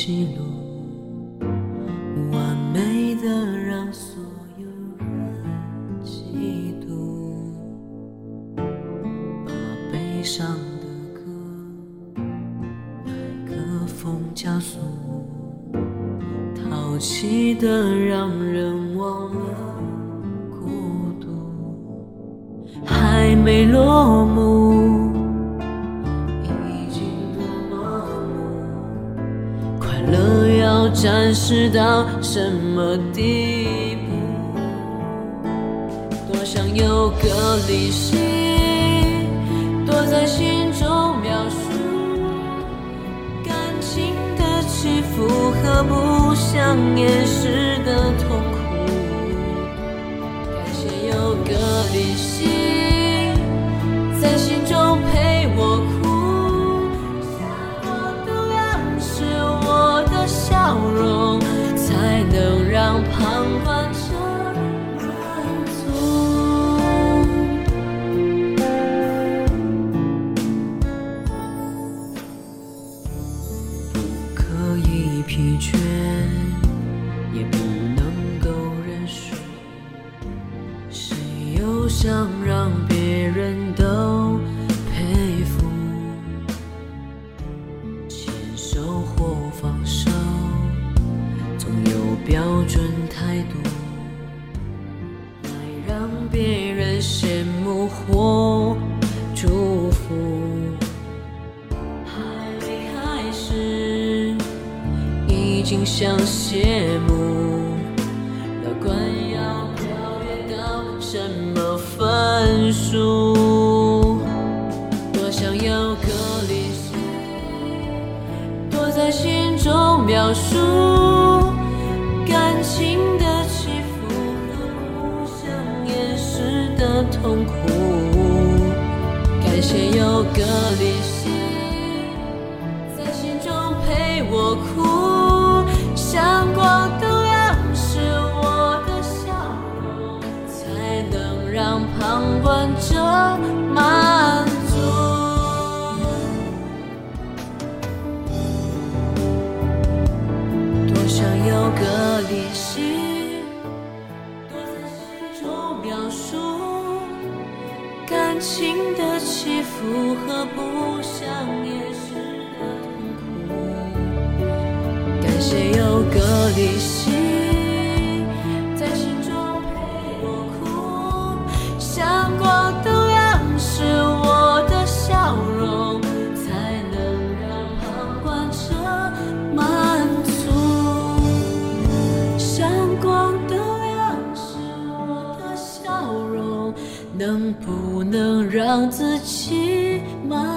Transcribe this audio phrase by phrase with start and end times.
[0.00, 0.44] 记录
[2.30, 3.26] 完美的
[3.58, 4.22] 让所
[4.56, 4.64] 有
[4.96, 5.04] 人
[6.04, 6.86] 嫉妒，
[9.44, 9.50] 把
[9.90, 10.46] 悲伤
[10.78, 11.20] 的歌
[13.04, 13.12] 麦
[13.44, 13.52] 克
[13.88, 14.78] 风加速，
[16.54, 19.74] 淘气的让人忘了
[20.48, 21.26] 孤独，
[22.84, 24.67] 还没落幕。
[29.98, 34.14] 快乐要展示到什么地步？
[36.32, 38.16] 多想有个理性，
[39.84, 41.56] 躲在心中描述
[43.44, 48.57] 感情的起伏和不想掩饰的痛苦。
[75.38, 75.78] 疲倦，
[77.32, 77.58] 也不
[77.94, 78.02] 能
[78.42, 78.50] 够
[78.84, 79.36] 认输。
[80.90, 81.16] 谁
[81.56, 84.40] 又想让别人都
[84.90, 85.64] 佩服？
[88.08, 90.10] 牵手或放手，
[91.56, 93.60] 总有标准态度，
[95.44, 95.50] 来
[95.86, 98.76] 让别人羡慕或
[99.36, 100.47] 祝福。
[105.68, 107.12] 已经想谢幕。
[108.64, 108.90] 乐观
[109.34, 109.84] 要跳
[110.24, 111.18] 跃到什
[111.54, 114.18] 么分数？
[115.12, 116.06] 多想要个
[116.48, 116.96] 理性，
[118.70, 120.56] 躲在心中描述
[158.38, 161.26] 感情的起伏和不想
[161.66, 162.14] 掩饰
[162.54, 163.50] 的痛苦。
[165.20, 167.17] 感谢有个理性
[187.18, 190.47] 能不能让自己慢